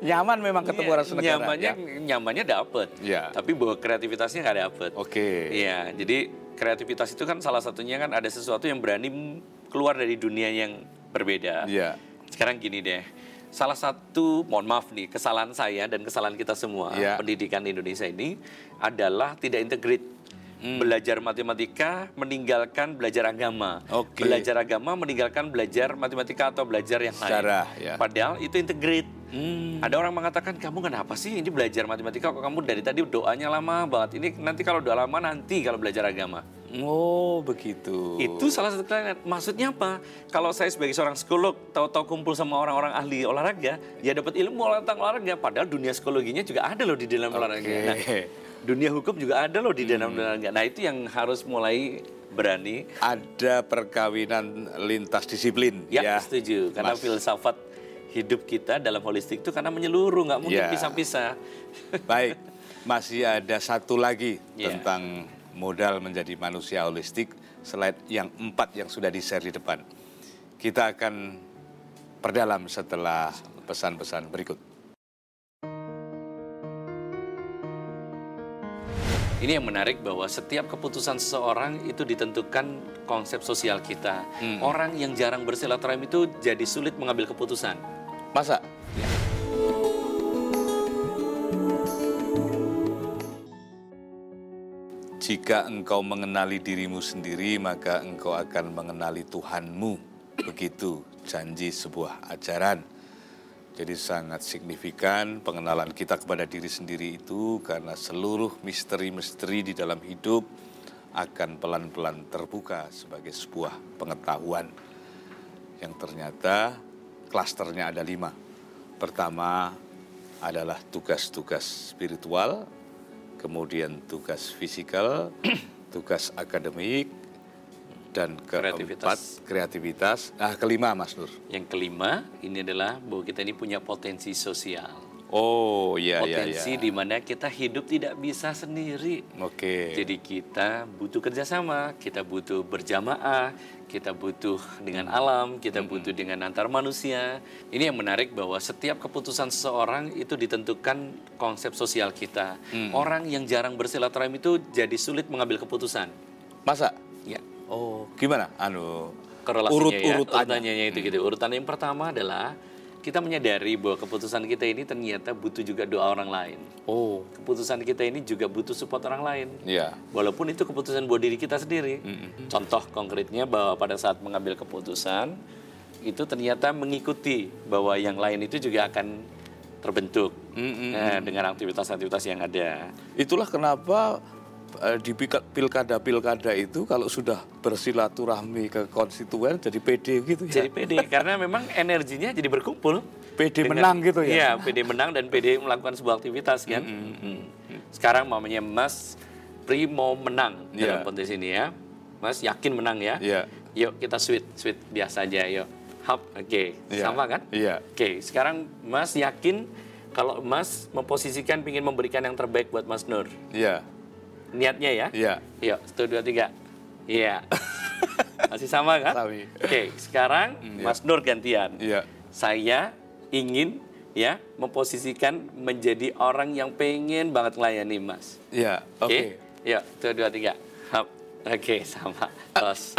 nyaman 0.00 0.40
memang 0.40 0.64
ketemu 0.64 0.88
yeah, 0.88 0.94
orang 0.96 1.06
senegara. 1.12 1.32
Nyamannya, 1.36 1.72
ya. 1.76 2.00
nyamannya 2.08 2.44
dapet, 2.48 2.88
yeah. 3.04 3.28
tapi 3.36 3.52
bahwa 3.52 3.76
kreativitasnya 3.76 4.40
nggak 4.48 4.58
dapet. 4.64 4.90
Oke. 4.96 5.12
Okay. 5.12 5.40
Iya, 5.60 5.92
jadi 5.92 6.32
kreativitas 6.56 7.12
itu 7.12 7.28
kan 7.28 7.36
salah 7.44 7.60
satunya 7.60 8.00
kan 8.00 8.08
ada 8.16 8.28
sesuatu 8.32 8.64
yang 8.64 8.80
berani 8.80 9.44
keluar 9.68 9.92
dari 9.92 10.16
dunia 10.16 10.48
yang 10.48 10.88
berbeda. 11.12 11.68
Iya. 11.68 12.00
Sekarang 12.32 12.56
gini 12.56 12.80
deh, 12.80 13.04
salah 13.52 13.76
satu 13.76 14.48
mohon 14.48 14.64
maaf 14.64 14.88
nih 14.96 15.12
kesalahan 15.12 15.52
saya 15.52 15.84
dan 15.84 16.00
kesalahan 16.00 16.40
kita 16.40 16.56
semua 16.56 16.96
yeah. 16.96 17.20
pendidikan 17.20 17.60
di 17.60 17.76
Indonesia 17.76 18.08
ini 18.08 18.40
adalah 18.80 19.36
tidak 19.36 19.60
integrate 19.68 20.21
hmm. 20.62 20.78
belajar 20.78 21.18
matematika 21.18 22.08
meninggalkan 22.14 22.94
belajar 22.94 23.28
agama. 23.28 23.82
Okay. 23.90 24.24
Belajar 24.24 24.54
agama 24.62 24.94
meninggalkan 24.94 25.50
belajar 25.50 25.98
matematika 25.98 26.54
atau 26.54 26.62
belajar 26.62 27.02
yang 27.02 27.16
Secara, 27.18 27.66
lain. 27.66 27.82
Ya. 27.82 27.94
Padahal 27.98 28.38
itu 28.38 28.54
integrate. 28.56 29.10
Hmm. 29.32 29.80
Ada 29.80 29.96
orang 29.96 30.12
mengatakan 30.12 30.54
kamu 30.60 30.92
kenapa 30.92 31.16
sih 31.16 31.40
ini 31.40 31.48
belajar 31.48 31.88
matematika 31.88 32.30
kok 32.30 32.44
kamu 32.44 32.68
dari 32.68 32.84
tadi 32.84 33.00
doanya 33.02 33.48
lama 33.48 33.88
banget. 33.88 34.20
Ini 34.20 34.28
nanti 34.38 34.62
kalau 34.62 34.78
doa 34.78 35.04
lama 35.04 35.18
nanti 35.18 35.64
kalau 35.64 35.80
belajar 35.80 36.04
agama. 36.04 36.44
Oh 36.80 37.44
begitu. 37.44 38.16
Itu 38.16 38.48
salah 38.48 38.72
satu 38.72 38.88
kalian. 38.88 39.20
Maksudnya 39.28 39.76
apa? 39.76 40.00
Kalau 40.32 40.56
saya 40.56 40.72
sebagai 40.72 40.96
seorang 40.96 41.12
psikolog 41.16 41.52
tahu-tahu 41.72 42.08
kumpul 42.08 42.32
sama 42.32 42.56
orang-orang 42.56 42.96
ahli 42.96 43.28
olahraga, 43.28 43.76
ya 44.00 44.12
dapat 44.16 44.40
ilmu 44.40 44.80
tentang 44.80 45.00
olahraga. 45.00 45.34
Padahal 45.36 45.68
dunia 45.68 45.92
psikologinya 45.92 46.40
juga 46.40 46.64
ada 46.64 46.84
loh 46.88 46.96
di 46.96 47.04
dalam 47.04 47.28
okay. 47.28 47.36
olahraga. 47.36 47.72
Nah, 47.72 47.96
dunia 48.62 48.90
hukum 48.94 49.18
juga 49.18 49.46
ada 49.46 49.58
loh 49.58 49.74
di 49.74 49.84
dalam 49.86 50.14
hmm. 50.14 50.50
Nah 50.54 50.62
itu 50.62 50.86
yang 50.86 51.06
harus 51.10 51.42
mulai 51.42 52.02
berani. 52.32 52.88
Ada 52.98 53.60
perkawinan 53.66 54.72
lintas 54.88 55.28
disiplin. 55.28 55.84
Ya, 55.92 56.02
ya 56.02 56.16
setuju. 56.22 56.72
Karena 56.72 56.96
Mas. 56.96 57.02
filsafat 57.02 57.56
hidup 58.12 58.44
kita 58.44 58.80
dalam 58.80 59.00
holistik 59.04 59.40
itu 59.44 59.50
karena 59.52 59.72
menyeluruh, 59.72 60.32
nggak 60.32 60.40
mungkin 60.40 60.64
ya. 60.64 60.72
pisah-pisah. 60.72 61.36
Baik, 62.10 62.36
masih 62.88 63.24
ada 63.24 63.56
satu 63.60 63.96
lagi 63.96 64.40
ya. 64.56 64.72
tentang 64.72 65.28
modal 65.52 66.00
menjadi 66.00 66.36
manusia 66.36 66.84
holistik 66.88 67.32
selain 67.62 67.94
yang 68.08 68.28
empat 68.40 68.74
yang 68.76 68.88
sudah 68.88 69.12
di-share 69.12 69.44
di 69.44 69.52
depan. 69.52 69.80
Kita 70.56 70.94
akan 70.94 71.14
perdalam 72.22 72.68
setelah 72.70 73.34
pesan-pesan 73.66 74.28
berikut. 74.30 74.71
Ini 79.42 79.58
yang 79.58 79.66
menarik 79.66 80.06
bahwa 80.06 80.22
setiap 80.30 80.70
keputusan 80.70 81.18
seseorang 81.18 81.82
itu 81.90 82.06
ditentukan 82.06 82.78
konsep 83.10 83.42
sosial 83.42 83.82
kita. 83.82 84.22
Hmm. 84.38 84.62
Orang 84.62 84.94
yang 84.94 85.18
jarang 85.18 85.42
bersilaturahmi 85.42 86.06
itu 86.06 86.30
jadi 86.38 86.62
sulit 86.62 86.94
mengambil 86.94 87.26
keputusan. 87.26 87.74
Masa? 88.30 88.62
Ya. 88.94 89.10
Jika 95.18 95.66
engkau 95.66 96.06
mengenali 96.06 96.62
dirimu 96.62 97.02
sendiri, 97.02 97.58
maka 97.58 97.98
engkau 97.98 98.38
akan 98.38 98.70
mengenali 98.70 99.26
Tuhanmu. 99.26 99.98
Begitu 100.38 101.02
janji 101.26 101.74
sebuah 101.74 102.30
ajaran. 102.30 102.86
Jadi 103.72 103.96
sangat 103.96 104.44
signifikan 104.44 105.40
pengenalan 105.40 105.96
kita 105.96 106.20
kepada 106.20 106.44
diri 106.44 106.68
sendiri 106.68 107.16
itu 107.16 107.64
karena 107.64 107.96
seluruh 107.96 108.60
misteri-misteri 108.60 109.64
di 109.64 109.72
dalam 109.72 109.96
hidup 110.04 110.44
akan 111.16 111.56
pelan-pelan 111.56 112.28
terbuka 112.28 112.92
sebagai 112.92 113.32
sebuah 113.32 113.96
pengetahuan 113.96 114.68
yang 115.80 115.96
ternyata 115.96 116.76
klasternya 117.32 117.88
ada 117.88 118.04
lima. 118.04 118.28
Pertama 119.00 119.72
adalah 120.44 120.76
tugas-tugas 120.92 121.96
spiritual, 121.96 122.68
kemudian 123.40 124.04
tugas 124.04 124.52
fisikal, 124.52 125.32
tugas 125.94 126.28
akademik, 126.36 127.08
dan 128.12 128.36
keempat 128.36 128.76
kreativitas. 128.76 129.20
kreativitas. 129.42 130.18
Nah, 130.36 130.54
kelima 130.60 130.92
Mas 130.92 131.16
Nur. 131.16 131.32
Yang 131.48 131.64
kelima 131.72 132.28
ini 132.44 132.60
adalah 132.60 133.00
bahwa 133.00 133.24
kita 133.24 133.40
ini 133.40 133.56
punya 133.56 133.80
potensi 133.80 134.36
sosial. 134.36 135.12
Oh 135.32 135.96
iya 135.96 136.20
potensi 136.20 136.76
iya. 136.76 136.82
di 136.84 136.92
mana 136.92 137.16
kita 137.24 137.48
hidup 137.48 137.88
tidak 137.88 138.20
bisa 138.20 138.52
sendiri. 138.52 139.24
Oke. 139.40 139.56
Okay. 139.56 139.84
Jadi 139.96 140.20
kita 140.20 140.84
butuh 140.84 141.24
kerjasama, 141.24 141.96
kita 141.96 142.20
butuh 142.20 142.60
berjamaah, 142.60 143.56
kita 143.88 144.12
butuh 144.12 144.60
dengan 144.84 145.08
alam, 145.08 145.56
kita 145.56 145.80
hmm. 145.80 145.88
butuh 145.88 146.12
dengan 146.12 146.44
antar 146.44 146.68
manusia. 146.68 147.40
Ini 147.72 147.88
yang 147.88 147.96
menarik 147.96 148.36
bahwa 148.36 148.60
setiap 148.60 149.00
keputusan 149.00 149.48
seseorang 149.48 150.12
itu 150.20 150.36
ditentukan 150.36 151.16
konsep 151.40 151.72
sosial 151.72 152.12
kita. 152.12 152.60
Hmm. 152.68 152.92
Orang 152.92 153.24
yang 153.24 153.48
jarang 153.48 153.80
bersilaturahmi 153.80 154.36
itu 154.36 154.60
jadi 154.68 155.00
sulit 155.00 155.32
mengambil 155.32 155.56
keputusan. 155.64 156.12
Masa? 156.68 156.92
Ya. 157.24 157.40
Oh, 157.72 158.01
gimana? 158.22 158.46
Anu 158.54 159.10
urut 159.50 159.98
ya, 159.98 160.14
urutannya 160.14 160.94
itu 160.94 161.02
hmm. 161.02 161.06
gitu. 161.10 161.18
Urutan 161.18 161.50
yang 161.50 161.66
pertama 161.66 162.14
adalah 162.14 162.54
kita 163.02 163.18
menyadari 163.18 163.74
bahwa 163.74 163.98
keputusan 163.98 164.46
kita 164.46 164.62
ini 164.62 164.86
ternyata 164.86 165.34
butuh 165.34 165.66
juga 165.66 165.82
doa 165.82 166.14
orang 166.14 166.30
lain. 166.30 166.58
Oh, 166.86 167.26
keputusan 167.34 167.82
kita 167.82 168.06
ini 168.06 168.22
juga 168.22 168.46
butuh 168.46 168.78
support 168.78 169.02
orang 169.10 169.26
lain. 169.26 169.48
Iya. 169.66 169.98
Walaupun 170.14 170.54
itu 170.54 170.62
keputusan 170.62 171.10
buat 171.10 171.18
diri 171.18 171.34
kita 171.34 171.58
sendiri. 171.58 171.98
Mm 171.98 172.14
-hmm. 172.14 172.30
Contoh 172.46 172.86
konkretnya 172.94 173.42
bahwa 173.42 173.74
pada 173.74 173.98
saat 173.98 174.22
mengambil 174.22 174.54
keputusan 174.54 175.34
itu 176.06 176.22
ternyata 176.22 176.70
mengikuti 176.70 177.50
bahwa 177.66 177.98
yang 177.98 178.14
lain 178.14 178.46
itu 178.46 178.62
juga 178.62 178.86
akan 178.86 179.18
terbentuk 179.82 180.30
mm 180.54 180.70
-hmm. 180.70 180.90
nah, 180.94 181.18
dengan 181.18 181.44
aktivitas-aktivitas 181.50 182.22
yang 182.30 182.38
ada. 182.38 182.94
Itulah 183.18 183.50
kenapa 183.50 184.22
di 185.02 185.12
pilkada-pilkada 185.54 186.52
itu 186.56 186.84
kalau 186.88 187.06
sudah 187.06 187.44
bersilaturahmi 187.60 188.72
ke 188.72 188.80
konstituen 188.88 189.60
jadi 189.60 189.78
PD 189.78 190.06
gitu 190.24 190.44
ya. 190.48 190.64
Jadi 190.64 190.68
PD 190.72 190.92
karena 191.06 191.36
memang 191.36 191.66
energinya 191.76 192.32
jadi 192.32 192.48
berkumpul. 192.48 193.04
PD 193.32 193.64
dengan, 193.64 193.80
menang 193.80 193.96
gitu 194.04 194.20
ya. 194.28 194.32
Iya, 194.32 194.50
PD 194.60 194.84
menang 194.84 195.16
dan 195.16 195.24
PD 195.32 195.56
melakukan 195.56 195.96
sebuah 195.96 196.20
aktivitas 196.20 196.68
kan. 196.68 196.84
Mm 196.84 197.12
-hmm. 197.16 197.38
Sekarang 197.88 198.28
mamanya 198.28 198.60
Mas 198.60 199.16
Pri 199.62 199.86
mau 199.86 200.18
menang 200.18 200.66
yeah. 200.74 200.98
dalam 200.98 201.06
kontes 201.06 201.30
ini 201.30 201.54
ya. 201.54 201.70
Mas 202.18 202.42
yakin 202.42 202.72
menang 202.74 202.98
ya. 202.98 203.16
Yeah. 203.22 203.44
Yuk 203.72 204.02
kita 204.02 204.18
sweet, 204.18 204.44
sweet 204.58 204.78
biasa 204.90 205.24
aja 205.24 205.46
yuk. 205.48 205.68
Hap, 206.02 206.18
oke, 206.34 206.50
okay. 206.50 206.74
yeah. 206.90 207.06
sama 207.06 207.30
kan? 207.30 207.40
Iya. 207.54 207.62
Yeah. 207.62 207.78
Oke, 207.78 207.94
okay. 207.94 208.12
sekarang 208.18 208.66
Mas 208.82 209.14
yakin 209.14 209.70
kalau 210.12 210.42
Mas 210.42 210.90
memposisikan 210.90 211.62
ingin 211.62 211.86
memberikan 211.86 212.20
yang 212.26 212.34
terbaik 212.34 212.74
buat 212.74 212.84
Mas 212.84 213.06
Nur. 213.06 213.30
Iya. 213.54 213.86
Niatnya 214.52 214.90
ya? 214.92 215.06
Iya. 215.12 215.34
Yuk, 215.60 215.80
satu, 215.88 216.04
dua, 216.08 216.22
tiga. 216.24 216.52
Iya. 217.08 217.42
Masih 218.52 218.68
sama 218.68 219.00
kan? 219.00 219.16
Oke, 219.24 219.48
okay, 219.58 219.84
sekarang 219.96 220.60
mm, 220.60 220.84
Mas 220.84 221.00
Nur 221.02 221.24
gantian. 221.24 221.76
Iya. 221.80 222.04
Saya 222.28 222.92
ingin 223.32 223.80
ya 224.12 224.36
memposisikan 224.60 225.48
menjadi 225.56 226.12
orang 226.20 226.52
yang 226.52 226.70
pengen 226.76 227.32
banget 227.32 227.56
melayani 227.56 227.96
Mas. 227.96 228.36
Iya, 228.52 228.84
oke. 229.00 229.08
Okay. 229.08 229.24
Okay? 229.64 229.72
Yuk, 229.72 229.82
satu, 229.98 230.12
dua, 230.12 230.28
tiga. 230.28 230.52
Oke, 231.42 231.58
okay, 231.58 231.80
sama. 231.82 232.30
Terus. 232.54 232.94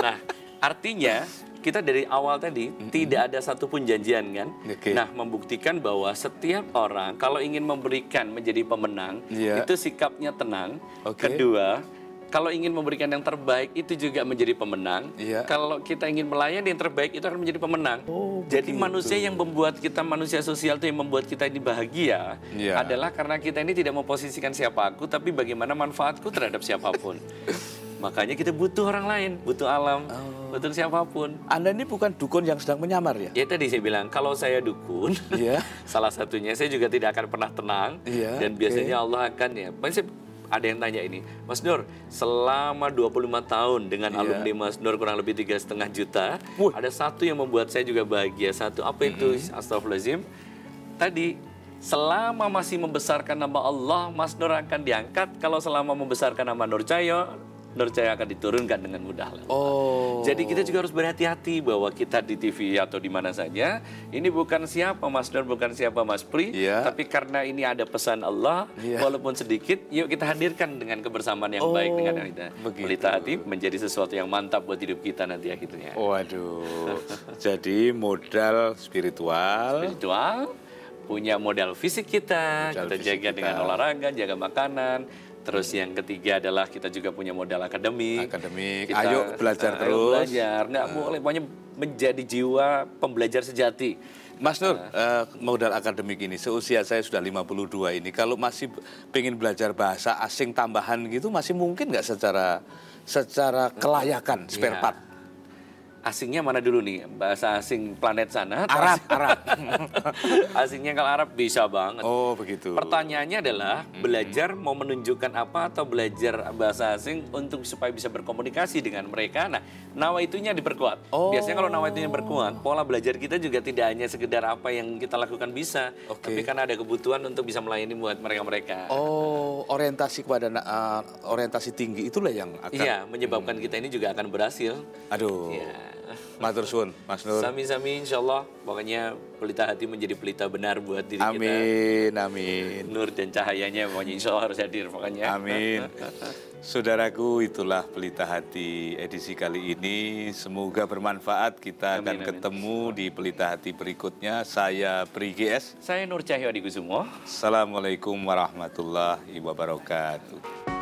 nah, 0.00 0.16
artinya 0.64 1.20
kita 1.58 1.82
dari 1.82 2.06
awal 2.06 2.38
tadi 2.38 2.70
mm-hmm. 2.70 2.90
tidak 2.90 3.20
ada 3.30 3.38
satupun 3.42 3.84
janjian 3.84 4.24
kan. 4.34 4.48
Okay. 4.78 4.94
Nah, 4.94 5.10
membuktikan 5.10 5.82
bahwa 5.82 6.10
setiap 6.14 6.64
orang 6.74 7.18
kalau 7.18 7.42
ingin 7.42 7.62
memberikan 7.66 8.30
menjadi 8.30 8.62
pemenang 8.64 9.20
yeah. 9.28 9.62
itu 9.62 9.74
sikapnya 9.74 10.30
tenang. 10.34 10.78
Okay. 11.02 11.34
Kedua, 11.34 11.82
kalau 12.28 12.52
ingin 12.52 12.70
memberikan 12.70 13.08
yang 13.08 13.24
terbaik 13.24 13.72
itu 13.72 13.96
juga 13.96 14.20
menjadi 14.22 14.52
pemenang. 14.52 15.12
Yeah. 15.16 15.48
Kalau 15.48 15.80
kita 15.80 16.08
ingin 16.12 16.28
melayani 16.28 16.76
yang 16.76 16.80
terbaik 16.80 17.16
itu 17.16 17.24
akan 17.24 17.40
menjadi 17.40 17.60
pemenang. 17.60 17.98
Oh, 18.04 18.44
Jadi 18.46 18.76
begitu. 18.76 18.84
manusia 18.84 19.16
yang 19.16 19.34
membuat 19.34 19.80
kita 19.80 20.04
manusia 20.04 20.40
sosial 20.44 20.76
itu 20.76 20.86
yang 20.86 21.00
membuat 21.00 21.24
kita 21.24 21.48
ini 21.48 21.60
bahagia 21.60 22.36
yeah. 22.52 22.80
adalah 22.80 23.10
karena 23.10 23.40
kita 23.40 23.64
ini 23.64 23.72
tidak 23.72 23.96
memposisikan 23.96 24.52
siapa 24.52 24.92
aku 24.92 25.08
tapi 25.08 25.32
bagaimana 25.32 25.72
manfaatku 25.72 26.28
terhadap 26.28 26.60
siapa 26.60 26.92
pun. 26.96 27.16
Makanya 27.98 28.34
kita 28.38 28.54
butuh 28.54 28.88
orang 28.88 29.06
lain, 29.06 29.30
butuh 29.42 29.66
alam. 29.66 30.06
Oh 30.08 30.38
untuk 30.48 30.72
siapa 30.72 31.04
pun. 31.04 31.36
Anda 31.46 31.76
ini 31.76 31.84
bukan 31.84 32.16
dukun 32.16 32.44
yang 32.48 32.56
sedang 32.56 32.80
menyamar 32.80 33.16
ya? 33.20 33.30
Ya 33.36 33.44
tadi 33.44 33.68
saya 33.68 33.84
bilang 33.84 34.08
kalau 34.08 34.32
saya 34.32 34.64
dukun, 34.64 35.12
yeah. 35.36 35.60
salah 35.92 36.08
satunya 36.08 36.56
saya 36.56 36.72
juga 36.72 36.88
tidak 36.88 37.12
akan 37.16 37.26
pernah 37.28 37.50
tenang 37.52 37.90
yeah, 38.08 38.40
dan 38.40 38.56
biasanya 38.56 38.96
okay. 38.96 39.04
Allah 39.04 39.20
akan 39.28 39.50
ya. 39.52 39.68
Masih 39.76 40.02
ada 40.48 40.64
yang 40.64 40.80
tanya 40.80 41.04
ini, 41.04 41.20
Mas 41.44 41.60
Nur, 41.60 41.84
selama 42.08 42.88
25 42.88 43.12
tahun 43.44 43.80
dengan 43.92 44.10
yeah. 44.16 44.20
alumni 44.24 44.52
Mas 44.56 44.80
Nur 44.80 44.96
kurang 44.96 45.20
lebih 45.20 45.36
tiga 45.36 45.52
setengah 45.60 45.88
juta, 45.92 46.40
uh. 46.56 46.72
ada 46.72 46.88
satu 46.88 47.28
yang 47.28 47.36
membuat 47.36 47.68
saya 47.68 47.84
juga 47.84 48.08
bahagia. 48.08 48.48
Satu 48.56 48.80
apa 48.80 49.04
itu? 49.04 49.36
Mm 49.36 49.40
-hmm. 49.44 49.58
Astagfirullahaladzim. 49.60 50.20
Tadi 50.96 51.36
selama 51.78 52.48
masih 52.48 52.80
membesarkan 52.80 53.36
nama 53.36 53.60
Allah, 53.60 54.08
Mas 54.08 54.32
Nur 54.40 54.48
akan 54.48 54.80
diangkat. 54.80 55.36
Kalau 55.36 55.60
selama 55.60 55.92
membesarkan 55.92 56.48
nama 56.48 56.64
Nur 56.64 56.80
Cahyo, 56.80 57.36
Nur 57.76 57.92
Cahaya 57.92 58.16
akan 58.16 58.28
diturunkan 58.32 58.78
dengan 58.80 59.00
mudah. 59.04 59.28
Oh. 59.52 60.24
Jadi 60.24 60.48
kita 60.48 60.64
juga 60.64 60.80
harus 60.82 60.94
berhati-hati 60.94 61.60
bahwa 61.60 61.92
kita 61.92 62.24
di 62.24 62.40
TV 62.40 62.80
atau 62.80 62.96
di 62.96 63.12
mana 63.12 63.28
saja, 63.30 63.84
ini 64.08 64.28
bukan 64.32 64.64
siapa 64.64 65.04
Mas 65.12 65.28
Nur, 65.28 65.44
bukan 65.44 65.76
siapa 65.76 66.00
Mas 66.02 66.24
Pri, 66.24 66.50
yeah. 66.56 66.80
tapi 66.80 67.04
karena 67.04 67.44
ini 67.44 67.68
ada 67.68 67.84
pesan 67.84 68.24
Allah, 68.24 68.66
yeah. 68.80 69.04
walaupun 69.04 69.36
sedikit, 69.36 69.84
yuk 69.92 70.08
kita 70.08 70.24
hadirkan 70.24 70.80
dengan 70.80 71.04
kebersamaan 71.04 71.52
yang 71.52 71.68
oh, 71.68 71.76
baik 71.76 71.92
dengan 71.92 72.14
kita. 72.24 72.46
Pelita 72.72 73.08
hati 73.20 73.36
menjadi 73.36 73.76
sesuatu 73.84 74.16
yang 74.16 74.26
mantap 74.26 74.64
buat 74.64 74.80
hidup 74.80 75.04
kita 75.04 75.28
nanti 75.28 75.52
akhirnya. 75.52 75.92
Waduh. 75.92 76.98
Jadi 77.44 77.92
modal 77.92 78.80
spiritual. 78.80 79.84
Spiritual, 79.84 80.56
punya 81.04 81.36
modal 81.36 81.72
fisik 81.76 82.08
kita, 82.08 82.72
modal 82.72 82.88
kita 82.88 82.96
fisik 82.96 83.06
jaga 83.06 83.28
kita. 83.28 83.36
dengan 83.36 83.54
olahraga, 83.64 84.08
jaga 84.12 84.34
makanan 84.36 85.27
Terus 85.44 85.68
yang 85.72 85.96
ketiga 85.96 86.38
adalah 86.42 86.68
kita 86.68 86.92
juga 86.92 87.08
punya 87.10 87.32
modal 87.32 87.64
akademik. 87.64 88.28
Akademik. 88.28 88.92
Kita, 88.92 89.00
ayo 89.04 89.18
belajar 89.36 89.72
ayo 89.76 89.80
terus. 89.80 90.12
Belajar. 90.28 90.62
Nggak 90.68 90.86
uh. 90.86 90.92
boleh 90.92 91.18
pokoknya 91.22 91.42
menjadi 91.78 92.22
jiwa 92.22 92.68
pembelajar 92.98 93.42
sejati. 93.46 93.96
Mas 94.38 94.62
Nur, 94.62 94.78
uh, 94.78 95.26
modal 95.42 95.74
akademik 95.74 96.22
ini 96.22 96.38
seusia 96.38 96.86
saya 96.86 97.02
sudah 97.02 97.18
52 97.18 97.98
ini, 97.98 98.14
kalau 98.14 98.38
masih 98.38 98.70
pengen 99.10 99.34
belajar 99.34 99.74
bahasa 99.74 100.14
asing 100.22 100.54
tambahan 100.54 101.10
gitu, 101.10 101.26
masih 101.26 101.58
mungkin 101.58 101.90
nggak 101.90 102.06
secara 102.06 102.62
secara 103.02 103.74
kelayakan 103.74 104.46
spare 104.46 104.78
ya. 104.78 105.07
Asingnya 106.08 106.40
mana 106.40 106.64
dulu 106.64 106.80
nih? 106.80 107.04
Bahasa 107.04 107.60
asing 107.60 107.92
planet 108.00 108.32
sana? 108.32 108.64
Arab, 108.64 109.00
Arab. 109.12 109.38
Asingnya 110.64 110.96
kalau 110.96 111.10
Arab 111.12 111.28
bisa 111.36 111.68
banget. 111.68 112.02
Oh, 112.02 112.32
begitu. 112.32 112.72
Pertanyaannya 112.72 113.38
adalah 113.44 113.84
hmm. 113.84 114.00
belajar 114.00 114.48
mau 114.56 114.72
menunjukkan 114.72 115.32
apa 115.36 115.68
atau 115.68 115.84
belajar 115.84 116.48
bahasa 116.56 116.96
asing 116.96 117.28
untuk 117.30 117.62
supaya 117.68 117.92
bisa 117.92 118.08
berkomunikasi 118.08 118.80
dengan 118.80 119.06
mereka. 119.12 119.46
Nah, 119.46 119.60
nawa 119.92 120.24
itunya 120.24 120.56
diperkuat. 120.56 121.12
Oh. 121.12 121.30
Biasanya 121.30 121.56
kalau 121.60 121.70
nawa 121.70 121.92
itunya 121.92 122.08
berkuat, 122.08 122.64
pola 122.64 122.82
belajar 122.82 123.20
kita 123.20 123.36
juga 123.36 123.60
tidak 123.60 123.92
hanya 123.92 124.06
sekedar 124.08 124.42
apa 124.48 124.72
yang 124.72 124.96
kita 124.96 125.20
lakukan 125.20 125.52
bisa, 125.52 125.92
okay. 126.08 126.32
tapi 126.32 126.40
karena 126.42 126.64
ada 126.64 126.74
kebutuhan 126.74 127.20
untuk 127.28 127.44
bisa 127.44 127.60
melayani 127.60 127.92
buat 127.92 128.16
mereka-mereka. 128.16 128.88
Oh, 128.88 129.68
orientasi 129.68 130.24
kepada 130.24 130.48
uh, 130.48 131.02
orientasi 131.28 131.76
tinggi 131.76 132.08
itulah 132.08 132.32
yang 132.32 132.56
akan 132.64 132.72
Iya, 132.72 133.04
menyebabkan 133.04 133.60
hmm. 133.60 133.64
kita 133.68 133.74
ini 133.82 133.88
juga 133.92 134.16
akan 134.16 134.26
berhasil. 134.32 134.78
Aduh. 135.12 135.52
Ya. 135.52 135.97
Matur 136.38 136.64
suwun, 136.70 136.90
Mas 137.10 137.26
Nur. 137.26 137.42
Sami-sami 137.42 137.98
insya 137.98 138.22
Allah. 138.22 138.46
Pokoknya 138.62 139.18
pelita 139.42 139.66
hati 139.66 139.90
menjadi 139.90 140.14
pelita 140.14 140.46
benar 140.46 140.78
buat 140.78 141.02
diri 141.02 141.18
amin, 141.18 141.34
kita. 141.34 141.50
Amin, 141.50 142.12
amin. 142.14 142.82
Nur 142.86 143.10
dan 143.10 143.34
cahayanya 143.34 143.90
pokoknya 143.90 144.14
insya 144.14 144.30
Allah 144.30 144.44
harus 144.46 144.58
hadir 144.62 144.86
pokoknya. 144.86 145.34
Amin. 145.34 145.82
Saudaraku, 146.58 147.46
itulah 147.46 147.86
pelita 147.86 148.26
hati 148.26 148.98
edisi 148.98 149.34
kali 149.34 149.74
ini. 149.74 150.30
Semoga 150.34 150.86
bermanfaat. 150.86 151.58
Kita 151.58 151.98
amin, 151.98 152.06
akan 152.06 152.16
amin. 152.18 152.26
ketemu 152.26 152.78
di 152.94 153.06
pelita 153.10 153.54
hati 153.54 153.70
berikutnya. 153.74 154.42
Saya 154.46 155.06
Pri 155.10 155.34
GS. 155.34 155.78
Saya 155.82 156.06
Nur 156.06 156.22
Cahyo 156.22 156.50
Adikusumo. 156.50 157.06
Assalamualaikum 157.26 158.14
warahmatullahi 158.14 159.38
wabarakatuh. 159.42 160.77